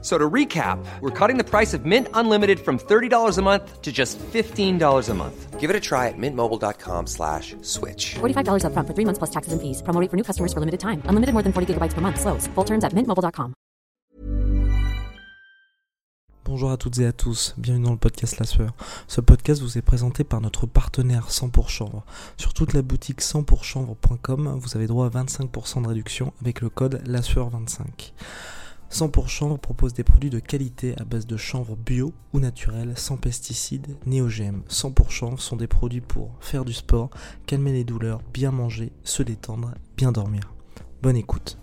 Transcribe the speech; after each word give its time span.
So 0.00 0.16
to 0.16 0.30
recap, 0.30 0.78
we're 1.00 1.10
cutting 1.10 1.38
the 1.38 1.44
price 1.44 1.74
of 1.74 1.84
Mint 1.84 2.06
Unlimited 2.14 2.60
from 2.60 2.78
$30 2.78 3.36
a 3.36 3.42
month 3.42 3.82
to 3.82 3.90
just 3.90 4.16
$15 4.18 5.08
a 5.08 5.14
month. 5.14 5.58
Give 5.58 5.70
it 5.70 5.74
a 5.74 5.80
try 5.80 6.06
at 6.06 6.14
mintmobile.com 6.16 7.08
slash 7.08 7.56
switch. 7.62 8.14
$45 8.20 8.62
upfront 8.62 8.86
for 8.86 8.94
three 8.94 9.04
months 9.04 9.18
plus 9.18 9.30
taxes 9.30 9.52
and 9.52 9.60
fees. 9.60 9.82
Promo 9.82 10.00
rate 10.00 10.08
for 10.08 10.16
new 10.16 10.22
customers 10.22 10.52
for 10.52 10.60
limited 10.60 10.78
time. 10.78 11.02
Unlimited 11.10 11.34
more 11.34 11.42
than 11.42 11.52
40 11.52 11.74
gigabytes 11.74 11.94
per 11.94 12.00
month. 12.00 12.20
Slows. 12.20 12.46
Full 12.54 12.64
terms 12.64 12.84
at 12.84 12.94
mintmobile.com. 12.94 13.54
Bonjour 16.44 16.70
à 16.70 16.78
toutes 16.78 16.98
et 16.98 17.04
à 17.04 17.12
tous, 17.12 17.54
bienvenue 17.58 17.84
dans 17.84 17.92
le 17.92 17.98
podcast 17.98 18.38
La 18.38 18.46
Sueur. 18.46 18.72
Ce 19.06 19.20
podcast 19.20 19.60
vous 19.60 19.76
est 19.76 19.82
présenté 19.82 20.24
par 20.24 20.40
notre 20.40 20.64
partenaire 20.66 21.30
100 21.30 21.50
pour 21.50 21.68
chanvre. 21.68 22.04
Sur 22.38 22.54
toute 22.54 22.72
la 22.72 22.80
boutique 22.80 23.20
100pourchanvre.com, 23.20 24.58
vous 24.58 24.76
avez 24.76 24.86
droit 24.86 25.06
à 25.06 25.10
25% 25.10 25.82
de 25.82 25.88
réduction 25.88 26.32
avec 26.40 26.62
le 26.62 26.70
code 26.70 27.02
La 27.04 27.20
Sueur 27.20 27.50
25 27.50 28.14
100 28.90 29.10
pour 29.10 29.28
chanvre 29.28 29.58
propose 29.58 29.92
des 29.92 30.02
produits 30.02 30.30
de 30.30 30.38
qualité 30.38 30.94
à 30.98 31.04
base 31.04 31.26
de 31.26 31.36
chanvre 31.36 31.76
bio 31.76 32.14
ou 32.32 32.40
naturel, 32.40 32.94
sans 32.96 33.18
pesticides 33.18 33.96
ni 34.06 34.20
OGM. 34.20 34.62
100 34.68 34.92
pour 34.92 35.10
chanvre 35.10 35.40
sont 35.40 35.56
des 35.56 35.66
produits 35.66 36.00
pour 36.00 36.30
faire 36.40 36.64
du 36.64 36.72
sport, 36.72 37.10
calmer 37.46 37.72
les 37.72 37.84
douleurs, 37.84 38.22
bien 38.32 38.50
manger, 38.50 38.92
se 39.04 39.22
détendre, 39.22 39.74
bien 39.96 40.10
dormir. 40.10 40.54
Bonne 41.02 41.16
écoute. 41.16 41.58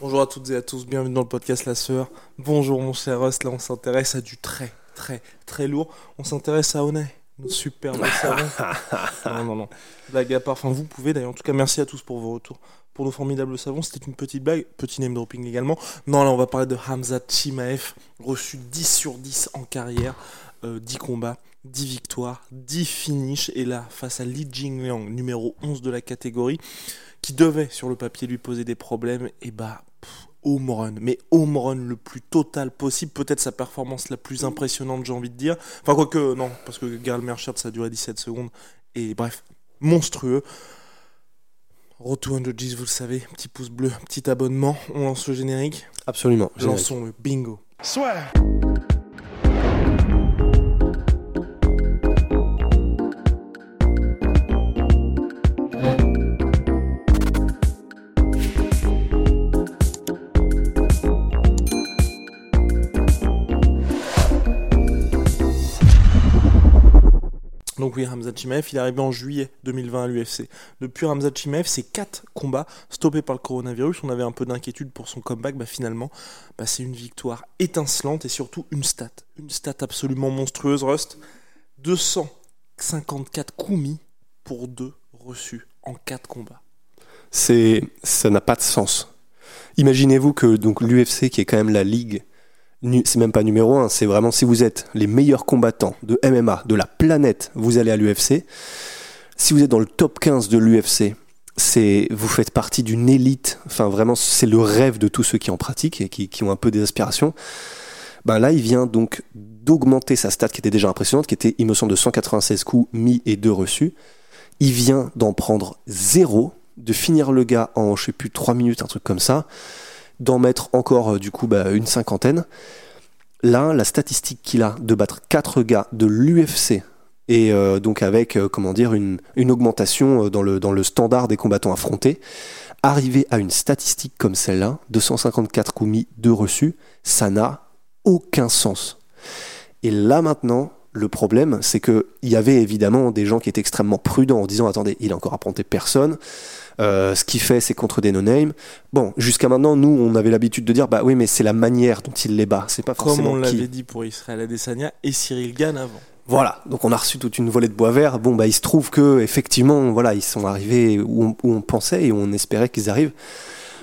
Bonjour 0.00 0.22
à 0.22 0.26
toutes 0.26 0.50
et 0.50 0.56
à 0.56 0.62
tous, 0.62 0.86
bienvenue 0.86 1.14
dans 1.14 1.20
le 1.20 1.28
podcast 1.28 1.66
La 1.66 1.74
Sœur. 1.74 2.10
Bonjour 2.38 2.80
mon 2.80 2.92
cher 2.92 3.20
Rust, 3.20 3.44
là 3.44 3.50
on 3.50 3.58
s'intéresse 3.58 4.14
à 4.14 4.20
du 4.20 4.36
très 4.38 4.72
très 4.94 5.22
très 5.46 5.68
lourd. 5.68 5.94
On 6.18 6.24
s'intéresse 6.24 6.74
à 6.74 6.84
Honey, 6.84 7.06
nos 7.38 7.48
superbes 7.48 8.04
savons. 8.20 8.48
non, 9.26 9.44
non, 9.44 9.56
non, 9.56 9.68
blague 10.10 10.34
à 10.34 10.40
part. 10.40 10.52
Enfin, 10.52 10.70
vous 10.70 10.84
pouvez 10.84 11.12
d'ailleurs. 11.12 11.30
En 11.30 11.34
tout 11.34 11.42
cas, 11.42 11.52
merci 11.52 11.80
à 11.80 11.86
tous 11.86 12.02
pour 12.02 12.18
vos 12.18 12.34
retours. 12.34 12.58
Pour 12.94 13.06
nos 13.06 13.10
formidables 13.10 13.56
savons, 13.58 13.80
c'était 13.80 14.04
une 14.06 14.14
petite 14.14 14.44
blague, 14.44 14.66
petit 14.76 15.00
name 15.00 15.14
dropping 15.14 15.46
également. 15.46 15.78
Non, 16.06 16.24
là 16.24 16.30
on 16.30 16.36
va 16.36 16.46
parler 16.46 16.66
de 16.66 16.76
Hamza 16.76 17.20
Chimaev, 17.26 17.94
reçu 18.22 18.58
10 18.58 18.96
sur 18.96 19.14
10 19.14 19.50
en 19.54 19.64
carrière, 19.64 20.14
euh, 20.64 20.78
10 20.78 20.98
combats, 20.98 21.38
10 21.64 21.86
victoires, 21.86 22.42
10 22.52 22.84
finishes. 22.84 23.50
Et 23.54 23.64
là, 23.64 23.86
face 23.88 24.20
à 24.20 24.26
Li 24.26 24.46
Jingliang, 24.50 25.08
numéro 25.08 25.56
11 25.62 25.80
de 25.80 25.90
la 25.90 26.02
catégorie, 26.02 26.58
qui 27.22 27.32
devait 27.32 27.68
sur 27.70 27.88
le 27.88 27.96
papier 27.96 28.28
lui 28.28 28.38
poser 28.38 28.64
des 28.64 28.74
problèmes, 28.74 29.30
et 29.40 29.52
bah 29.52 29.82
pff, 30.02 30.28
home 30.44 30.70
run, 30.70 30.94
mais 31.00 31.18
home 31.30 31.56
run 31.56 31.74
le 31.76 31.96
plus 31.96 32.20
total 32.20 32.70
possible, 32.70 33.12
peut-être 33.12 33.40
sa 33.40 33.52
performance 33.52 34.08
la 34.08 34.16
plus 34.16 34.44
impressionnante 34.44 35.04
j'ai 35.04 35.12
envie 35.12 35.30
de 35.30 35.36
dire, 35.36 35.56
enfin 35.82 35.94
quoique 35.94 36.34
non, 36.34 36.50
parce 36.64 36.78
que 36.78 36.96
Garal 36.96 37.22
Merchant 37.22 37.52
ça 37.56 37.68
a 37.68 37.70
duré 37.70 37.90
17 37.90 38.18
secondes, 38.18 38.48
et 38.94 39.14
bref, 39.14 39.44
monstrueux. 39.80 40.42
Road 41.98 42.18
to 42.18 42.30
100 42.36 42.50
G's, 42.56 42.74
vous 42.74 42.82
le 42.82 42.86
savez, 42.88 43.20
petit 43.34 43.46
pouce 43.46 43.68
bleu, 43.70 43.92
petit 44.06 44.28
abonnement, 44.28 44.76
on 44.92 45.04
lance 45.04 45.28
le 45.28 45.34
générique, 45.34 45.86
Absolument. 46.06 46.50
générique. 46.56 46.78
lançons 46.78 47.04
le 47.04 47.14
bingo. 47.18 47.60
Oui, 67.94 68.06
Hamza 68.06 68.30
Chimaev, 68.34 68.66
il 68.72 68.76
est 68.76 68.78
arrivé 68.78 69.00
en 69.00 69.12
juillet 69.12 69.50
2020 69.64 70.04
à 70.04 70.06
l'UFC. 70.06 70.48
Depuis 70.80 71.04
Hamza 71.04 71.30
Chimaev, 71.34 71.66
c'est 71.66 71.82
4 71.82 72.24
combats 72.32 72.66
stoppés 72.88 73.20
par 73.20 73.34
le 73.34 73.40
coronavirus. 73.40 74.02
On 74.02 74.08
avait 74.08 74.22
un 74.22 74.32
peu 74.32 74.46
d'inquiétude 74.46 74.90
pour 74.90 75.08
son 75.08 75.20
comeback. 75.20 75.56
Bah, 75.56 75.66
finalement, 75.66 76.10
bah, 76.56 76.64
c'est 76.64 76.82
une 76.82 76.94
victoire 76.94 77.44
étincelante 77.58 78.24
et 78.24 78.28
surtout 78.28 78.64
une 78.70 78.82
stat. 78.82 79.10
Une 79.38 79.50
stat 79.50 79.74
absolument 79.80 80.30
monstrueuse, 80.30 80.82
Rust. 80.84 81.18
254 81.78 83.54
coups 83.56 83.78
mis 83.78 83.98
pour 84.42 84.68
2 84.68 84.94
reçus 85.12 85.66
en 85.82 85.92
4 85.92 86.26
combats. 86.26 86.62
C'est, 87.30 87.82
ça 88.02 88.30
n'a 88.30 88.40
pas 88.40 88.54
de 88.54 88.62
sens. 88.62 89.14
Imaginez-vous 89.76 90.32
que 90.32 90.56
donc 90.56 90.80
l'UFC, 90.80 91.28
qui 91.28 91.42
est 91.42 91.44
quand 91.44 91.58
même 91.58 91.70
la 91.70 91.84
ligue, 91.84 92.24
c'est 93.04 93.16
même 93.16 93.32
pas 93.32 93.42
numéro 93.42 93.76
un, 93.76 93.88
c'est 93.88 94.06
vraiment 94.06 94.30
si 94.30 94.44
vous 94.44 94.64
êtes 94.64 94.86
les 94.94 95.06
meilleurs 95.06 95.44
combattants 95.44 95.94
de 96.02 96.18
MMA 96.24 96.64
de 96.66 96.74
la 96.74 96.86
planète, 96.86 97.50
vous 97.54 97.78
allez 97.78 97.90
à 97.90 97.96
l'UFC. 97.96 98.44
Si 99.36 99.54
vous 99.54 99.62
êtes 99.62 99.70
dans 99.70 99.78
le 99.78 99.86
top 99.86 100.18
15 100.18 100.48
de 100.48 100.58
l'UFC, 100.58 101.14
c'est 101.56 102.08
vous 102.10 102.28
faites 102.28 102.50
partie 102.50 102.82
d'une 102.82 103.08
élite. 103.08 103.58
Enfin, 103.66 103.88
vraiment, 103.88 104.14
c'est 104.14 104.46
le 104.46 104.58
rêve 104.58 104.98
de 104.98 105.08
tous 105.08 105.22
ceux 105.22 105.38
qui 105.38 105.50
en 105.50 105.56
pratiquent 105.56 106.00
et 106.00 106.08
qui, 106.08 106.44
ont 106.44 106.50
un 106.50 106.56
peu 106.56 106.70
des 106.70 106.82
aspirations. 106.82 107.34
Ben 108.24 108.38
là, 108.38 108.52
il 108.52 108.60
vient 108.60 108.86
donc 108.86 109.22
d'augmenter 109.34 110.16
sa 110.16 110.30
stat 110.30 110.48
qui 110.48 110.58
était 110.58 110.70
déjà 110.70 110.88
impressionnante, 110.88 111.26
qui 111.26 111.34
était, 111.34 111.54
il 111.58 111.66
me 111.66 111.74
semble, 111.74 111.90
de 111.90 111.96
196 111.96 112.64
coups 112.64 112.88
mis 112.92 113.22
et 113.26 113.36
2 113.36 113.50
reçus. 113.50 113.94
Il 114.60 114.72
vient 114.72 115.10
d'en 115.16 115.32
prendre 115.32 115.78
zéro, 115.86 116.52
de 116.76 116.92
finir 116.92 117.32
le 117.32 117.44
gars 117.44 117.70
en, 117.74 117.96
je 117.96 118.06
sais 118.06 118.12
plus, 118.12 118.30
3 118.30 118.54
minutes, 118.54 118.82
un 118.82 118.86
truc 118.86 119.02
comme 119.02 119.18
ça, 119.18 119.46
d'en 120.22 120.38
mettre 120.38 120.70
encore, 120.72 121.14
euh, 121.14 121.18
du 121.18 121.30
coup, 121.30 121.46
bah, 121.46 121.70
une 121.70 121.86
cinquantaine. 121.86 122.44
Là, 123.42 123.72
la 123.72 123.84
statistique 123.84 124.40
qu'il 124.42 124.62
a 124.62 124.76
de 124.80 124.94
battre 124.94 125.20
4 125.28 125.62
gars 125.62 125.88
de 125.92 126.06
l'UFC, 126.06 126.82
et 127.28 127.52
euh, 127.52 127.80
donc 127.80 128.02
avec, 128.02 128.36
euh, 128.36 128.48
comment 128.48 128.72
dire, 128.72 128.94
une, 128.94 129.18
une 129.36 129.50
augmentation 129.50 130.28
dans 130.28 130.42
le, 130.42 130.60
dans 130.60 130.72
le 130.72 130.82
standard 130.82 131.28
des 131.28 131.36
combattants 131.36 131.72
affrontés, 131.72 132.20
arriver 132.84 133.26
à 133.30 133.38
une 133.38 133.50
statistique 133.50 134.14
comme 134.16 134.34
celle-là, 134.34 134.78
254 134.90 135.74
coups 135.74 135.90
mis, 135.90 136.08
2 136.18 136.32
reçus, 136.32 136.76
ça 137.02 137.30
n'a 137.30 137.68
aucun 138.04 138.48
sens. 138.48 138.98
Et 139.82 139.90
là 139.90 140.22
maintenant, 140.22 140.72
le 140.92 141.08
problème, 141.08 141.58
c'est 141.62 141.80
que 141.80 142.06
il 142.22 142.28
y 142.28 142.36
avait 142.36 142.60
évidemment 142.60 143.10
des 143.10 143.24
gens 143.24 143.38
qui 143.38 143.48
étaient 143.48 143.60
extrêmement 143.60 143.98
prudents 143.98 144.42
en 144.42 144.46
disant 144.46 144.66
attendez, 144.66 144.96
il 145.00 145.12
a 145.12 145.16
encore 145.16 145.34
affronté 145.34 145.64
personne. 145.64 146.18
Euh, 146.82 147.14
ce 147.14 147.24
qu'il 147.24 147.40
fait, 147.40 147.60
c'est 147.60 147.74
contre 147.74 148.00
des 148.00 148.12
no-name. 148.12 148.52
Bon, 148.92 149.12
jusqu'à 149.16 149.48
maintenant, 149.48 149.76
nous, 149.76 149.88
on 149.88 150.14
avait 150.14 150.30
l'habitude 150.30 150.64
de 150.64 150.72
dire 150.72 150.88
bah 150.88 151.02
oui, 151.04 151.14
mais 151.14 151.26
c'est 151.26 151.44
la 151.44 151.52
manière 151.52 152.02
dont 152.02 152.12
il 152.12 152.36
les 152.36 152.46
bat. 152.46 152.64
C'est 152.68 152.84
pas 152.84 152.94
Comme 152.94 153.08
forcément 153.08 153.32
on 153.32 153.42
qui. 153.42 153.56
l'avait 153.56 153.68
dit 153.68 153.82
pour 153.84 154.04
Israël 154.04 154.40
Adesanya 154.40 154.92
et 155.02 155.12
Cyril 155.12 155.54
Gann 155.54 155.76
avant. 155.76 156.00
Voilà, 156.26 156.62
donc 156.66 156.84
on 156.84 156.92
a 156.92 156.96
reçu 156.96 157.18
toute 157.18 157.38
une 157.38 157.50
volée 157.50 157.68
de 157.68 157.74
bois 157.74 157.90
vert. 157.90 158.18
Bon, 158.18 158.34
bah 158.34 158.46
il 158.46 158.52
se 158.52 158.60
trouve 158.60 158.90
que 158.90 159.20
effectivement, 159.20 159.90
voilà, 159.92 160.14
ils 160.14 160.22
sont 160.22 160.46
arrivés 160.46 161.00
où 161.00 161.24
on, 161.24 161.36
où 161.42 161.52
on 161.54 161.60
pensait 161.60 162.04
et 162.04 162.12
où 162.12 162.16
on 162.16 162.32
espérait 162.32 162.68
qu'ils 162.68 162.88
arrivent. 162.90 163.12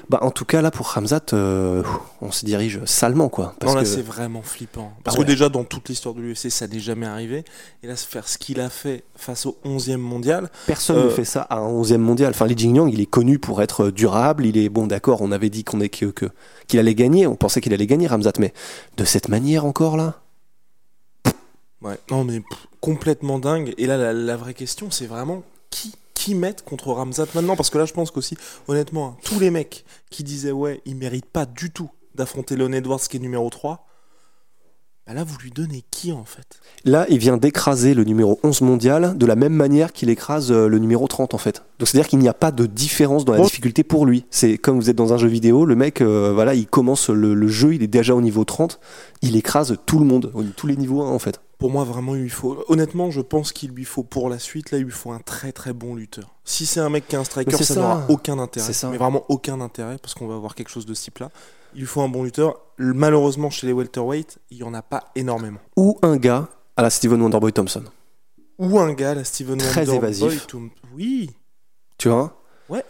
Bah 0.10 0.18
en 0.24 0.32
tout 0.32 0.44
cas 0.46 0.64
là 0.64 0.72
pour 0.72 0.92
Hamzat, 0.98 1.22
euh, 1.34 1.84
on 2.20 2.32
se 2.32 2.44
dirige 2.44 2.84
salement 2.86 3.30
quoi. 3.30 3.54
Parce 3.60 3.74
non, 3.74 3.78
là, 3.78 3.84
que 3.84 3.88
c'est 3.90 4.02
vraiment 4.02 4.42
flippant. 4.42 4.92
Parce 5.04 5.16
Ah 5.16 5.18
que 5.18 5.22
ouais. 5.22 5.28
déjà, 5.28 5.50
dans 5.50 5.64
toute 5.64 5.88
l'histoire 5.90 6.16
de 6.16 6.22
l'UFC, 6.22 6.50
ça 6.50 6.66
n'est 6.68 6.80
jamais 6.80 7.06
arrivé. 7.06 7.46
Et 7.84 7.88
là, 7.88 7.96
se 7.96 8.08
faire 8.08 8.28
ce 8.28 8.40
qu'il 8.40 8.60
a 8.60 8.70
fait 8.72 9.04
face 9.16 9.46
au 9.46 9.60
11e 9.66 9.98
mondial, 9.98 10.50
Personne 10.66 10.98
Euh, 10.98 11.06
ne 11.06 11.10
fait 11.12 11.26
ça 11.26 11.42
à 11.44 11.58
un 11.58 11.70
11e 11.70 11.98
mondial. 12.00 12.32
Enfin, 12.32 12.48
Li 12.48 12.58
Jingliang, 12.58 12.88
il 12.92 13.00
est 13.02 13.06
connu 13.06 13.38
pour 13.38 13.62
être 13.62 13.92
durable. 13.92 14.48
Il 14.48 14.58
est 14.58 14.70
bon, 14.70 14.88
d'accord. 14.88 15.22
On 15.22 15.32
avait 15.32 15.52
dit 15.52 15.64
qu'on 15.64 15.80
est 15.80 15.90
que 15.90 16.12
qu'il 16.68 16.80
allait 16.80 16.96
gagner. 16.96 17.28
On 17.28 17.36
pensait 17.36 17.62
qu'il 17.62 17.74
allait 17.74 17.86
gagner, 17.86 18.08
Ramzat, 18.08 18.34
mais 18.40 18.52
de 18.98 19.06
cette 19.06 19.28
manière 19.30 19.64
encore 19.64 19.96
là? 19.96 20.16
Ouais, 21.82 21.98
non 22.12 22.26
mais 22.26 22.40
pff, 22.42 22.68
complètement 22.82 23.40
dingue. 23.40 23.74
Et 23.78 23.86
là, 23.86 23.96
la, 23.96 24.12
la 24.12 24.36
vraie 24.36 24.54
question, 24.54 24.92
c'est 24.92 25.06
vraiment 25.06 25.44
qui 25.70 25.94
qui 26.30 26.36
mettre 26.36 26.64
contre 26.64 26.92
Ramzat 26.92 27.26
maintenant 27.34 27.56
Parce 27.56 27.70
que 27.72 27.78
là, 27.80 27.86
je 27.86 27.94
pense 27.94 28.12
qu'aussi, 28.12 28.38
honnêtement, 28.68 29.08
hein, 29.08 29.18
tous 29.24 29.40
les 29.40 29.50
mecs 29.50 29.84
qui 30.12 30.24
disaient 30.24 30.52
ouais, 30.52 30.80
il 30.86 30.96
mérite 30.96 31.26
pas 31.26 31.46
du 31.48 31.72
tout 31.72 31.90
d'affronter 32.14 32.56
Leon 32.56 32.72
Edwards 32.72 33.00
qui 33.00 33.18
est 33.18 33.20
numéro 33.20 33.50
3, 33.50 33.86
bah 35.08 35.16
là, 35.16 35.24
vous 35.24 35.38
lui 35.42 35.50
donnez 35.50 35.84
qui 35.90 36.12
en 36.12 36.24
fait? 36.26 36.60
Là, 36.86 37.08
il 37.10 37.18
vient 37.18 37.38
d'écraser 37.38 37.96
le 37.96 38.04
numéro 38.04 38.40
11 38.44 38.62
mondial 38.62 39.18
de 39.18 39.26
la 39.26 39.36
même 39.36 39.54
manière 39.54 39.92
qu'il 39.92 40.10
écrase 40.12 40.52
euh, 40.52 40.68
le 40.68 40.78
numéro 40.78 41.08
30 41.08 41.34
en 41.34 41.40
fait. 41.40 41.64
Donc 41.80 41.88
c'est-à-dire 41.88 42.08
qu'il 42.08 42.20
n'y 42.20 42.28
a 42.30 42.34
pas 42.36 42.52
de 42.52 42.68
différence 42.68 43.26
dans 43.26 43.34
la 43.34 43.40
Bon. 43.40 43.46
difficulté 43.46 43.84
pour 43.84 44.06
lui. 44.06 44.26
C'est 44.30 44.60
comme 44.60 44.76
vous 44.80 44.92
êtes 44.92 44.96
dans 44.96 45.12
un 45.12 45.18
jeu 45.18 45.28
vidéo, 45.28 45.66
le 45.66 45.76
mec, 45.76 46.02
euh, 46.02 46.32
voilà, 46.36 46.54
il 46.54 46.68
commence 46.68 47.10
le, 47.10 47.34
le 47.34 47.48
jeu, 47.48 47.74
il 47.74 47.82
est 47.82 47.88
déjà 47.88 48.14
au 48.14 48.22
niveau 48.22 48.44
30, 48.44 48.80
il 49.24 49.36
écrase 49.36 49.78
tout 49.88 49.98
le 49.98 50.06
monde, 50.06 50.32
tous 50.56 50.68
les 50.68 50.76
niveaux 50.78 51.02
1 51.02 51.10
en 51.10 51.18
fait. 51.20 51.42
Pour 51.60 51.70
moi, 51.70 51.84
vraiment, 51.84 52.16
il 52.16 52.22
lui 52.22 52.30
faut. 52.30 52.64
Honnêtement, 52.70 53.12
je 53.12 53.20
pense 53.22 53.52
qu'il 53.52 53.72
lui 53.72 53.84
faut 53.86 54.04
pour 54.04 54.30
la 54.30 54.40
suite, 54.40 54.72
là, 54.72 54.78
il 54.78 54.86
lui 54.86 54.92
faut 54.92 55.12
un 55.12 55.20
très 55.20 55.52
très 55.52 55.74
bon 55.74 55.94
lutteur. 55.94 56.34
Si 56.46 56.66
c'est 56.66 56.80
un 56.80 56.90
mec 56.90 57.08
qui 57.08 57.16
est 57.16 57.20
un 57.20 57.24
striker, 57.26 57.52
ça, 57.58 57.64
ça. 57.66 57.76
n'aura 57.76 58.06
aucun 58.08 58.40
intérêt. 58.40 58.66
C'est 58.66 58.74
ça. 58.74 58.90
Mais 58.90 58.98
vraiment 58.98 59.26
aucun 59.28 59.60
intérêt, 59.60 59.98
parce 59.98 60.14
qu'on 60.14 60.26
va 60.26 60.36
avoir 60.36 60.56
quelque 60.56 60.70
chose 60.70 60.86
de 60.86 60.94
ce 60.94 61.04
type-là. 61.04 61.30
Il 61.76 61.82
lui 61.82 61.86
faut 61.86 62.02
un 62.02 62.08
bon 62.10 62.24
lutteur. 62.24 62.60
Malheureusement, 62.78 63.50
chez 63.50 63.68
les 63.68 63.74
welterweight, 63.74 64.40
il 64.50 64.58
y 64.58 64.64
en 64.64 64.74
a 64.74 64.82
pas 64.82 65.12
énormément. 65.16 65.60
Ou 65.76 66.00
un 66.02 66.16
gars 66.18 66.48
à 66.78 66.82
la 66.82 66.90
Steven 66.90 67.22
Wonderboy 67.22 67.52
Thompson. 67.54 67.84
Ou 68.58 68.80
un 68.80 68.94
gars, 68.94 69.14
la 69.14 69.24
Steven 69.26 69.58
Très 69.58 69.82
Wonderboy, 69.82 69.98
évasif. 69.98 70.48
Tom- 70.48 70.70
Oui. 70.96 71.30
Tu 71.98 72.08
vois 72.08 72.34
Et 72.72 72.84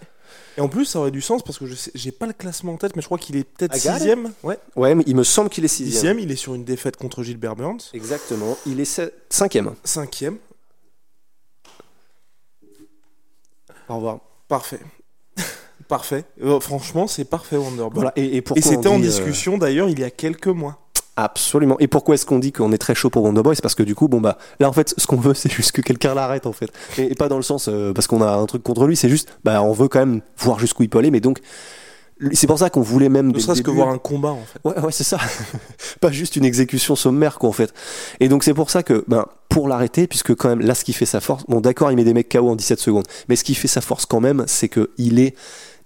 Et 0.60 0.62
en 0.62 0.68
plus, 0.68 0.84
ça 0.84 1.00
aurait 1.00 1.10
du 1.12 1.22
sens 1.22 1.42
parce 1.42 1.58
que 1.58 1.66
je 1.66 1.74
j'ai 1.96 2.12
pas 2.12 2.28
le 2.28 2.34
classement 2.34 2.74
en 2.74 2.76
tête, 2.76 2.94
mais 2.98 3.02
je 3.02 3.08
crois 3.08 3.18
qu'il 3.18 3.38
est 3.38 3.46
peut-être 3.46 3.78
sixième. 3.78 4.34
Ouais, 4.44 4.60
Ouais, 4.76 4.94
mais 4.94 5.06
il 5.08 5.16
me 5.16 5.24
semble 5.24 5.50
qu'il 5.50 5.64
est 5.64 5.70
sixième. 5.70 5.94
sixième. 5.94 6.20
Il 6.20 6.32
est 6.34 6.36
sur 6.36 6.54
une 6.54 6.66
défaite 6.66 6.98
contre 6.98 7.24
Gilbert 7.24 7.56
Burns. 7.56 7.80
Exactement. 7.94 8.58
Il 8.66 8.82
est 8.82 9.02
cinquième. 9.30 9.74
Cinquième. 9.86 10.36
Au 13.88 13.96
revoir. 13.96 14.20
Parfait. 14.50 14.82
parfait. 15.88 16.26
Euh, 16.44 16.60
franchement, 16.60 17.08
c'est 17.08 17.24
parfait, 17.24 17.56
Wonderboy. 17.56 17.94
Voilà. 17.96 18.12
Et, 18.18 18.26
et 18.26 18.36
Et 18.36 18.42
pourquoi 18.42 18.62
c'était 18.62 18.90
en 18.90 19.00
euh, 19.00 19.02
discussion 19.02 19.58
d'ailleurs 19.58 19.88
il 19.88 19.98
y 19.98 20.04
a 20.04 20.12
quelques 20.12 20.48
mois. 20.48 20.89
Absolument. 21.24 21.76
Et 21.80 21.88
pourquoi 21.88 22.16
est-ce 22.16 22.26
qu'on 22.26 22.40
dit 22.40 22.54
qu'on 22.54 22.72
est 22.72 22.78
très 22.78 22.96
chaud 22.96 23.10
pour 23.10 23.24
Wonderboy 23.24 23.56
C'est 23.56 23.62
parce 23.62 23.76
que 23.76 23.84
du 23.84 23.94
coup, 23.94 24.08
bon 24.08 24.22
bah, 24.22 24.38
là 24.60 24.70
en 24.70 24.74
fait, 24.74 24.94
ce 24.98 25.06
qu'on 25.06 25.18
veut, 25.18 25.34
c'est 25.36 25.52
juste 25.52 25.74
que 25.74 25.82
quelqu'un 25.82 26.14
l'arrête 26.14 26.46
en 26.46 26.54
fait. 26.54 26.72
Et, 26.98 27.12
et 27.12 27.16
pas 27.16 27.28
dans 27.28 27.38
le 27.38 27.44
sens 27.44 27.68
euh, 27.68 27.92
parce 27.94 28.08
qu'on 28.08 28.22
a 28.22 28.32
un 28.32 28.46
truc 28.46 28.64
contre 28.64 28.86
lui, 28.86 28.96
c'est 28.96 29.10
juste, 29.10 29.38
bah, 29.44 29.62
on 29.62 29.74
veut 29.74 29.90
quand 29.90 30.00
même 30.00 30.22
voir 30.38 30.60
jusqu'où 30.60 30.84
il 30.84 30.90
peut 30.90 31.00
aller. 31.00 31.12
Mais 31.12 31.20
donc, 31.20 31.40
c'est 32.34 32.48
pour 32.48 32.60
ça 32.60 32.70
qu'on 32.70 32.82
voulait 32.82 33.10
même. 33.10 33.32
Ne 33.32 33.40
serait-ce 33.40 33.62
que 33.62 33.72
voir 33.72 33.90
un 33.90 33.98
combat 33.98 34.30
en 34.30 34.44
fait. 34.44 34.60
Ouais, 34.64 34.80
ouais, 34.80 34.92
c'est 34.92 35.04
ça. 35.04 35.18
pas 36.02 36.12
juste 36.12 36.36
une 36.36 36.46
exécution 36.46 36.96
sommaire, 36.96 37.40
quoi, 37.40 37.50
en 37.50 37.54
fait. 37.54 37.74
Et 38.20 38.28
donc, 38.28 38.44
c'est 38.44 38.54
pour 38.54 38.70
ça 38.70 38.84
que, 38.84 39.06
ben, 39.08 39.26
pour 39.48 39.68
l'arrêter, 39.68 40.08
puisque 40.08 40.36
quand 40.36 40.50
même, 40.50 40.62
là, 40.62 40.76
ce 40.76 40.84
qui 40.84 40.94
fait 40.94 41.06
sa 41.06 41.22
force, 41.22 41.44
bon, 41.48 41.62
d'accord, 41.62 41.92
il 41.92 41.96
met 41.96 42.04
des 42.04 42.14
mecs 42.14 42.30
KO 42.30 42.50
en 42.50 42.56
17 42.56 42.80
secondes, 42.80 43.06
mais 43.30 43.36
ce 43.36 43.44
qui 43.44 43.56
fait 43.56 43.68
sa 43.68 43.82
force 43.82 44.06
quand 44.06 44.20
même, 44.20 44.44
c'est 44.48 44.70
que 44.70 44.92
il 44.98 45.20
est 45.20 45.36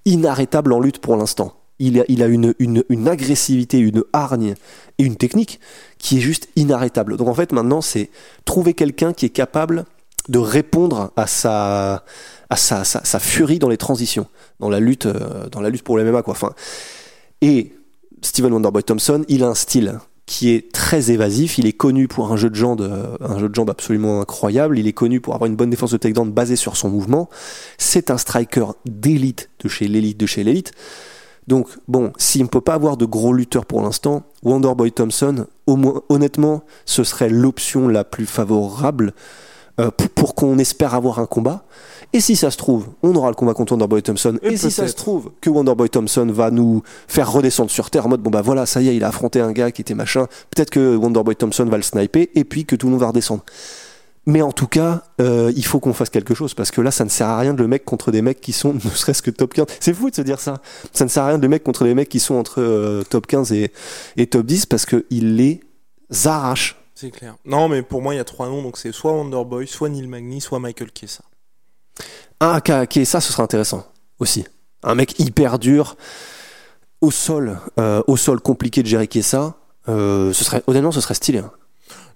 inarrêtable 0.05 0.73
en 0.73 0.79
lutte 0.79 0.99
pour 0.99 1.15
l'instant. 1.15 1.53
Il 1.85 2.23
a, 2.23 2.27
une, 2.27 3.07
agressivité, 3.07 3.79
une 3.79 4.03
hargne 4.13 4.55
et 4.97 5.03
une 5.03 5.15
technique 5.15 5.59
qui 5.97 6.17
est 6.17 6.21
juste 6.21 6.47
inarrêtable. 6.55 7.17
Donc, 7.17 7.27
en 7.27 7.33
fait, 7.33 7.51
maintenant, 7.51 7.81
c'est 7.81 8.09
trouver 8.45 8.73
quelqu'un 8.73 9.13
qui 9.13 9.25
est 9.25 9.29
capable 9.29 9.85
de 10.29 10.39
répondre 10.39 11.11
à 11.17 11.27
sa, 11.27 12.03
furie 13.19 13.59
dans 13.59 13.69
les 13.69 13.77
transitions, 13.77 14.27
dans 14.59 14.69
la 14.69 14.79
lutte, 14.79 15.07
euh, 15.07 15.49
pour 15.83 15.97
le 15.97 16.09
MMA, 16.09 16.23
et 17.41 17.73
Steven 18.21 18.53
Wonderboy 18.53 18.83
Thompson, 18.83 19.25
il 19.27 19.43
a 19.43 19.47
un 19.47 19.55
style 19.55 19.99
qui 20.25 20.51
est 20.51 20.71
très 20.71 21.11
évasif. 21.11 21.57
Il 21.57 21.65
est 21.65 21.73
connu 21.73 22.07
pour 22.07 22.31
un 22.31 22.37
jeu 22.37 22.49
de 22.49 22.55
jambes, 22.55 22.81
euh, 22.81 23.67
absolument 23.67 24.21
incroyable. 24.21 24.79
Il 24.79 24.87
est 24.87 24.93
connu 24.93 25.19
pour 25.19 25.35
avoir 25.35 25.49
une 25.49 25.55
bonne 25.55 25.69
défense 25.69 25.91
de 25.91 25.97
takedown 25.97 26.31
basée 26.31 26.55
sur 26.55 26.77
son 26.77 26.89
mouvement. 26.89 27.29
C'est 27.77 28.09
un 28.09 28.17
striker 28.17 28.67
d'élite 28.85 29.49
de 29.63 29.67
chez 29.67 29.87
l'élite 29.87 30.17
de 30.17 30.25
chez 30.25 30.43
l'élite. 30.43 30.71
Donc 31.47 31.67
bon, 31.87 32.13
s'il 32.17 32.43
ne 32.43 32.47
peut 32.47 32.61
pas 32.61 32.73
avoir 32.73 32.97
de 32.97 33.05
gros 33.05 33.33
lutteurs 33.33 33.65
pour 33.65 33.81
l'instant, 33.81 34.23
Wonderboy 34.43 34.91
Thompson, 34.91 35.47
au 35.67 35.75
moins, 35.75 36.01
honnêtement, 36.09 36.63
ce 36.85 37.03
serait 37.03 37.29
l'option 37.29 37.87
la 37.87 38.03
plus 38.03 38.25
favorable 38.25 39.13
euh, 39.79 39.89
pour, 39.91 40.09
pour 40.09 40.35
qu'on 40.35 40.57
espère 40.59 40.93
avoir 40.93 41.19
un 41.19 41.25
combat. 41.25 41.65
Et 42.13 42.21
si 42.21 42.35
ça 42.35 42.51
se 42.51 42.57
trouve, 42.57 42.89
on 43.01 43.15
aura 43.15 43.29
le 43.29 43.35
combat 43.35 43.55
contre 43.55 43.73
Wonderboy 43.73 44.03
Thompson. 44.03 44.37
Et 44.43 44.53
Et, 44.53 44.57
si 44.57 44.69
ça 44.69 44.87
se 44.87 44.93
trouve 44.93 45.31
que 45.41 45.49
Wonderboy 45.49 45.89
Thompson 45.89 46.27
va 46.31 46.51
nous 46.51 46.83
faire 47.07 47.31
redescendre 47.31 47.71
sur 47.71 47.89
terre 47.89 48.05
en 48.05 48.09
mode 48.09 48.21
bon 48.21 48.29
bah 48.29 48.43
voilà, 48.43 48.67
ça 48.67 48.81
y 48.81 48.89
est, 48.89 48.95
il 48.95 49.03
a 49.03 49.07
affronté 49.07 49.41
un 49.41 49.51
gars 49.51 49.71
qui 49.71 49.81
était 49.81 49.95
machin. 49.95 50.27
Peut-être 50.55 50.69
que 50.69 50.95
Wonderboy 50.95 51.35
Thompson 51.35 51.65
va 51.65 51.77
le 51.77 51.83
sniper 51.83 52.27
et 52.35 52.43
puis 52.43 52.65
que 52.65 52.75
tout 52.75 52.85
le 52.85 52.91
monde 52.91 53.01
va 53.01 53.07
redescendre. 53.07 53.43
Mais 54.25 54.41
en 54.41 54.51
tout 54.53 54.67
cas, 54.67 55.03
euh, 55.19 55.51
il 55.55 55.65
faut 55.65 55.79
qu'on 55.79 55.93
fasse 55.93 56.09
quelque 56.09 56.33
chose 56.33 56.53
parce 56.53 56.71
que 56.71 56.79
là, 56.79 56.91
ça 56.91 57.03
ne 57.03 57.09
sert 57.09 57.27
à 57.27 57.37
rien 57.39 57.53
de 57.53 57.61
le 57.61 57.67
mec 57.67 57.83
contre 57.83 58.11
des 58.11 58.21
mecs 58.21 58.39
qui 58.39 58.53
sont 58.53 58.73
ne 58.73 58.79
serait-ce 58.79 59.21
que 59.21 59.31
top 59.31 59.53
15. 59.53 59.65
C'est 59.79 59.93
fou 59.93 60.09
de 60.09 60.15
se 60.15 60.21
dire 60.21 60.39
ça. 60.39 60.61
Ça 60.93 61.03
ne 61.03 61.09
sert 61.09 61.23
à 61.23 61.27
rien 61.27 61.37
de 61.37 61.43
le 61.43 61.49
mec 61.49 61.63
contre 61.63 61.83
des 61.83 61.93
mecs 61.93 62.09
qui 62.09 62.19
sont 62.19 62.35
entre 62.35 62.61
euh, 62.61 63.03
top 63.03 63.27
15 63.27 63.51
et, 63.51 63.71
et 64.15 64.27
top 64.27 64.45
10 64.45 64.65
parce 64.67 64.85
qu'il 64.85 65.35
les 65.35 65.61
arrache. 66.25 66.77
C'est 66.95 67.11
clair. 67.11 67.35
Non, 67.43 67.67
mais 67.67 67.81
pour 67.81 68.01
moi, 68.01 68.13
il 68.13 68.17
y 68.17 68.21
a 68.21 68.23
trois 68.23 68.47
noms, 68.47 68.61
donc 68.61 68.77
c'est 68.77 68.91
soit 68.91 69.11
Wonderboy, 69.11 69.67
soit 69.67 69.89
Neil 69.89 70.07
Magny, 70.07 70.39
soit 70.39 70.59
Michael 70.59 70.89
Chiesa. 70.97 71.23
Ah, 72.39 72.61
ça, 73.05 73.21
ce 73.21 73.33
serait 73.33 73.43
intéressant 73.43 73.85
aussi. 74.19 74.45
Un 74.83 74.95
mec 74.95 75.19
hyper 75.19 75.59
dur, 75.59 75.95
au 77.01 77.11
sol, 77.11 77.59
euh, 77.79 78.01
au 78.07 78.15
sol 78.15 78.39
compliqué 78.41 78.83
de 78.83 78.87
gérer. 78.87 79.09
Euh, 79.89 80.33
ce 80.33 80.43
serait, 80.43 80.63
honnêtement, 80.67 80.91
ce 80.91 81.01
serait 81.01 81.13
stylé. 81.13 81.39
hein. 81.39 81.51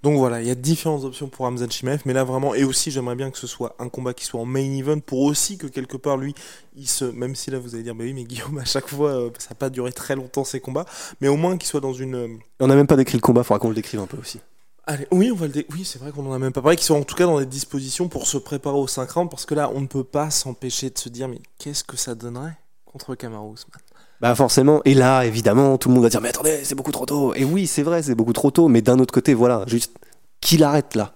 Donc 0.03 0.17
voilà, 0.17 0.41
il 0.41 0.47
y 0.47 0.51
a 0.51 0.55
différentes 0.55 1.03
options 1.03 1.27
pour 1.27 1.45
Hamzat 1.45 1.69
Chimaev, 1.69 2.01
mais 2.05 2.13
là 2.13 2.23
vraiment, 2.23 2.53
et 2.55 2.63
aussi 2.63 2.91
j'aimerais 2.91 3.15
bien 3.15 3.31
que 3.31 3.37
ce 3.37 3.47
soit 3.47 3.75
un 3.79 3.89
combat 3.89 4.13
qui 4.13 4.25
soit 4.25 4.39
en 4.39 4.45
main 4.45 4.59
event 4.77 4.99
pour 4.99 5.21
aussi 5.21 5.57
que 5.57 5.67
quelque 5.67 5.97
part 5.97 6.17
lui, 6.17 6.35
il 6.75 6.87
se, 6.87 7.05
même 7.05 7.35
si 7.35 7.49
là 7.51 7.59
vous 7.59 7.73
allez 7.75 7.83
dire, 7.83 7.95
bah 7.95 8.03
oui, 8.03 8.13
mais 8.13 8.23
Guillaume, 8.23 8.57
à 8.59 8.65
chaque 8.65 8.87
fois, 8.87 9.09
euh, 9.09 9.29
ça 9.39 9.49
n'a 9.51 9.55
pas 9.55 9.69
duré 9.69 9.91
très 9.91 10.15
longtemps 10.15 10.43
ces 10.43 10.59
combats, 10.59 10.85
mais 11.21 11.27
au 11.27 11.35
moins 11.35 11.57
qu'il 11.57 11.67
soit 11.67 11.81
dans 11.81 11.93
une. 11.93 12.15
euh, 12.15 12.27
On 12.59 12.67
n'a 12.67 12.75
même 12.75 12.87
pas 12.87 12.95
décrit 12.95 13.17
le 13.17 13.21
combat, 13.21 13.43
faudra 13.43 13.59
qu'on 13.59 13.69
le 13.69 13.75
décrive 13.75 13.99
un 13.99 14.05
peu 14.07 14.17
aussi. 14.17 14.39
Allez, 14.85 15.07
oui, 15.11 15.31
on 15.31 15.35
va 15.35 15.47
le 15.47 15.51
dé- 15.51 15.65
oui, 15.73 15.83
c'est 15.83 15.99
vrai 15.99 16.11
qu'on 16.11 16.25
en 16.29 16.33
a 16.33 16.39
même 16.39 16.53
pas 16.53 16.61
parlé, 16.61 16.77
qu'il 16.77 16.85
soit 16.85 16.95
en 16.97 17.03
tout 17.03 17.15
cas 17.15 17.25
dans 17.25 17.39
des 17.39 17.45
dispositions 17.45 18.07
pour 18.07 18.25
se 18.27 18.37
préparer 18.37 18.77
aux 18.77 18.87
5 18.87 19.09
rounds, 19.11 19.29
parce 19.29 19.45
que 19.45 19.53
là, 19.55 19.69
on 19.75 19.81
ne 19.81 19.87
peut 19.87 20.05
pas 20.05 20.29
s'empêcher 20.29 20.89
de 20.89 20.97
se 20.97 21.09
dire, 21.09 21.27
mais 21.27 21.39
qu'est-ce 21.59 21.83
que 21.83 21.97
ça 21.97 22.15
donnerait? 22.15 22.57
Contre 22.97 23.15
Kamaru 23.15 23.53
Usman 23.53 23.79
Bah 24.21 24.33
forcément, 24.33 24.81
et 24.85 24.93
là 24.95 25.23
évidemment 25.25 25.77
tout 25.77 25.89
le 25.89 25.93
monde 25.95 26.03
va 26.03 26.09
dire 26.09 26.21
mais 26.21 26.29
attendez 26.29 26.59
c'est 26.63 26.75
beaucoup 26.75 26.91
trop 26.91 27.05
tôt. 27.05 27.33
Et 27.35 27.43
oui 27.43 27.67
c'est 27.67 27.83
vrai 27.83 28.01
c'est 28.01 28.15
beaucoup 28.15 28.33
trop 28.33 28.49
tôt, 28.51 28.67
mais 28.67 28.81
d'un 28.81 28.97
autre 28.99 29.13
côté 29.13 29.33
voilà 29.35 29.63
juste 29.67 29.93
qu'il 30.41 30.63
arrête 30.63 30.95
là. 30.95 31.13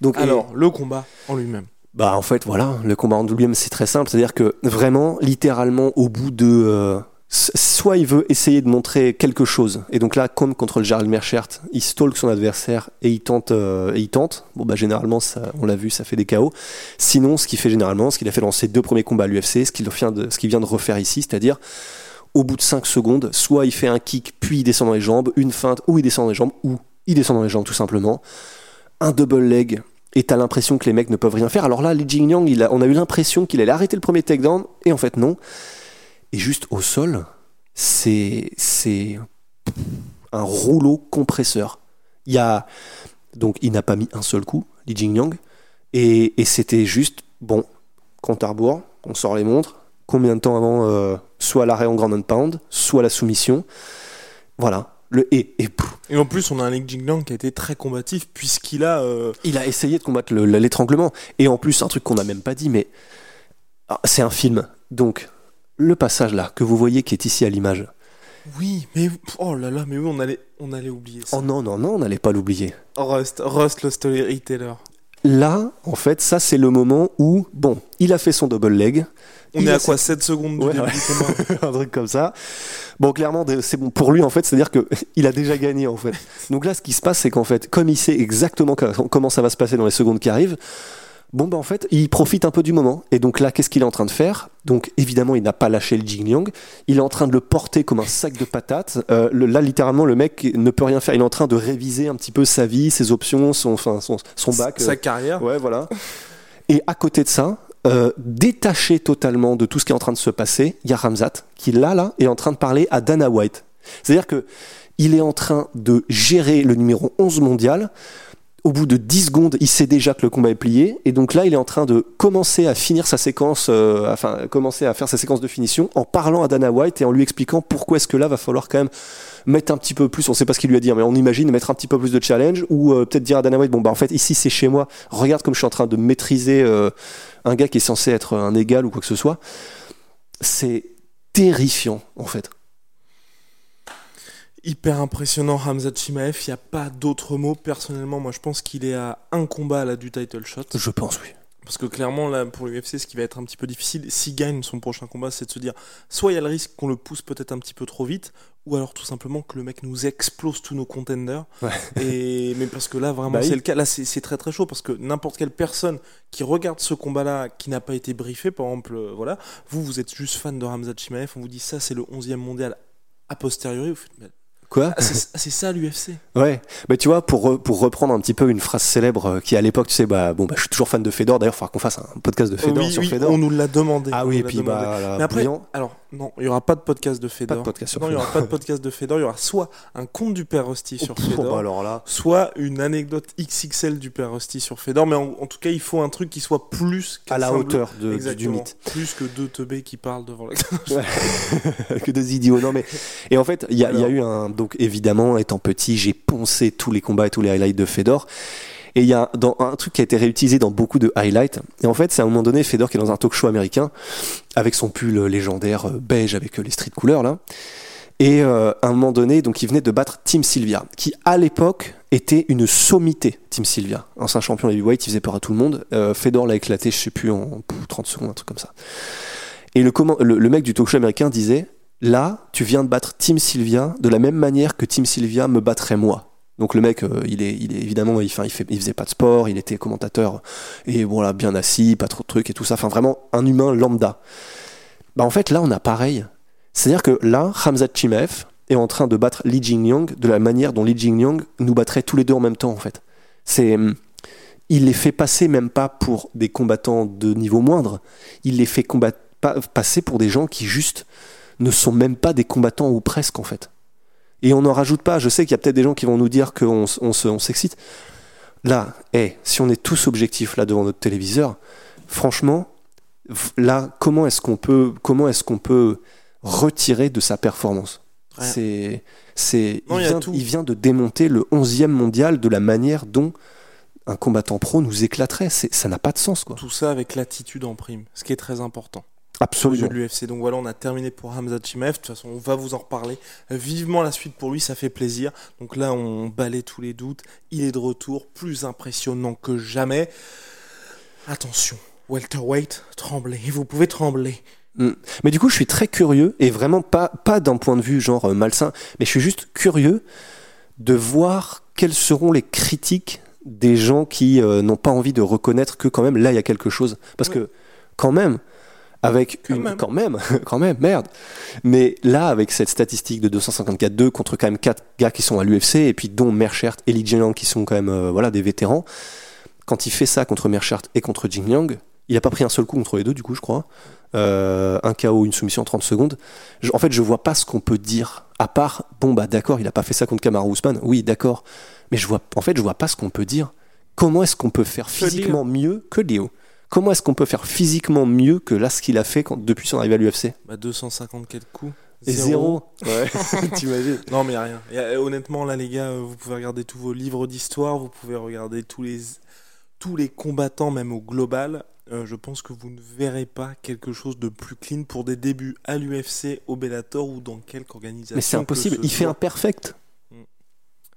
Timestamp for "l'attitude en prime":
287.16-288.04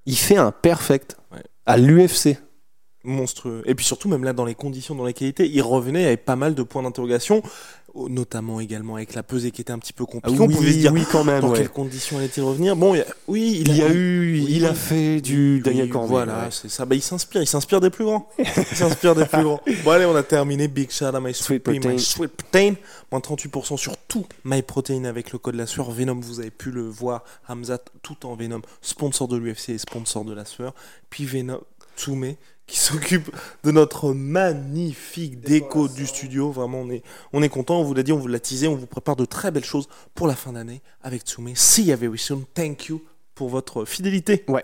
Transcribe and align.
Il 0.05 0.17
fait 0.17 0.35
un 0.37 0.51
perfect 0.51 1.17
à 1.65 1.77
l'UFC. 1.77 2.37
Monstrueux. 3.03 3.63
Et 3.65 3.75
puis 3.75 3.85
surtout, 3.85 4.07
même 4.09 4.23
là, 4.23 4.33
dans 4.33 4.45
les 4.45 4.55
conditions 4.55 4.95
dans 4.95 5.05
lesquelles 5.05 5.27
il 5.27 5.31
était, 5.31 5.47
il 5.49 5.61
revenait 5.61 6.05
avec 6.05 6.25
pas 6.25 6.35
mal 6.35 6.55
de 6.55 6.63
points 6.63 6.83
d'interrogation, 6.83 7.41
notamment 7.95 8.59
également 8.61 8.95
avec 8.95 9.13
la 9.15 9.23
pesée 9.23 9.51
qui 9.51 9.61
était 9.61 9.73
un 9.73 9.79
petit 9.79 9.91
peu 9.91 10.05
compliquée. 10.05 10.39
On 10.39 10.47
pouvait 10.47 10.71
se 10.71 10.77
dire 10.77 10.91
Ah 10.91 10.97
oui, 10.97 11.05
quand 11.11 11.23
même. 11.25 11.41
dans 11.41 11.49
ouais. 11.49 11.57
quelles 11.57 11.69
conditions 11.69 12.17
allait-il 12.19 12.41
revenir? 12.43 12.75
Bon, 12.75 12.95
a- 12.95 13.03
oui, 13.27 13.63
Il 13.65 13.75
y 13.75 13.81
a 13.81 13.87
oui, 13.87 13.91
eu, 13.93 14.31
oui, 14.31 14.47
il 14.49 14.65
a 14.65 14.69
oui. 14.69 14.75
fait 14.75 15.21
du 15.21 15.55
Oui, 15.55 15.61
Daniel 15.61 15.89
Cormier. 15.89 16.09
Voilà, 16.09 16.43
ouais. 16.43 16.47
c'est 16.51 16.69
ça. 16.69 16.85
Bah, 16.85 16.95
il 16.95 17.01
s'inspire, 17.01 17.41
il 17.41 17.47
s'inspire 17.47 17.81
des 17.81 17.89
plus 17.89 18.05
grands. 18.05 18.29
Il 18.37 18.77
s'inspire 18.77 19.13
des 19.15 19.25
plus 19.25 19.43
grands. 19.43 19.59
Bon, 19.83 19.91
allez, 19.91 20.05
on 20.05 20.15
a 20.15 20.23
terminé. 20.23 20.67
Big 20.69 20.89
shout 20.91 21.05
à 21.05 21.19
My 21.19 21.33
Sweet 21.33 21.63
Pea, 21.63 21.71
My 21.71 21.79
Protein. 21.79 21.97
Sweet 21.97 22.31
Protein. 22.31 22.73
Moins 23.11 23.19
38% 23.19 23.75
sur 23.77 23.97
tout 23.97 24.25
My 24.45 24.61
Protein 24.61 25.03
avec 25.03 25.33
le 25.33 25.39
code 25.39 25.55
la 25.55 25.65
sueur. 25.67 25.91
Venom, 25.91 26.19
vous 26.21 26.39
avez 26.39 26.51
pu 26.51 26.71
le 26.71 26.87
voir. 26.87 27.23
Hamzat, 27.49 27.79
tout 28.03 28.25
en 28.25 28.35
Venom, 28.35 28.61
sponsor 28.81 29.27
de 29.27 29.35
l'UFC 29.35 29.69
et 29.69 29.77
sponsor 29.77 30.23
de 30.23 30.33
la 30.33 30.45
sueur. 30.45 30.73
Puis 31.09 31.25
Venom, 31.25 31.59
Tsume, 31.97 32.35
qui 32.71 32.77
s'occupe 32.77 33.35
de 33.65 33.71
notre 33.71 34.13
magnifique 34.13 35.41
déco 35.41 35.89
du 35.89 36.07
studio. 36.07 36.51
Vraiment, 36.51 36.79
on 36.79 36.89
est, 36.89 37.03
on 37.33 37.43
est 37.43 37.49
content. 37.49 37.81
On 37.81 37.83
vous 37.83 37.93
l'a 37.93 38.01
dit, 38.01 38.13
on 38.13 38.17
vous 38.17 38.29
l'a 38.29 38.39
teasé. 38.39 38.69
On 38.69 38.75
vous 38.75 38.87
prépare 38.87 39.17
de 39.17 39.25
très 39.25 39.51
belles 39.51 39.65
choses 39.65 39.89
pour 40.15 40.25
la 40.25 40.37
fin 40.37 40.53
d'année 40.53 40.81
avec 41.03 41.23
Tsume. 41.23 41.53
See 41.53 41.83
you 41.83 41.97
very 41.97 42.17
soon. 42.17 42.45
Thank 42.53 42.85
you 42.85 43.03
pour 43.35 43.49
votre 43.49 43.83
fidélité. 43.83 44.45
Ouais. 44.47 44.63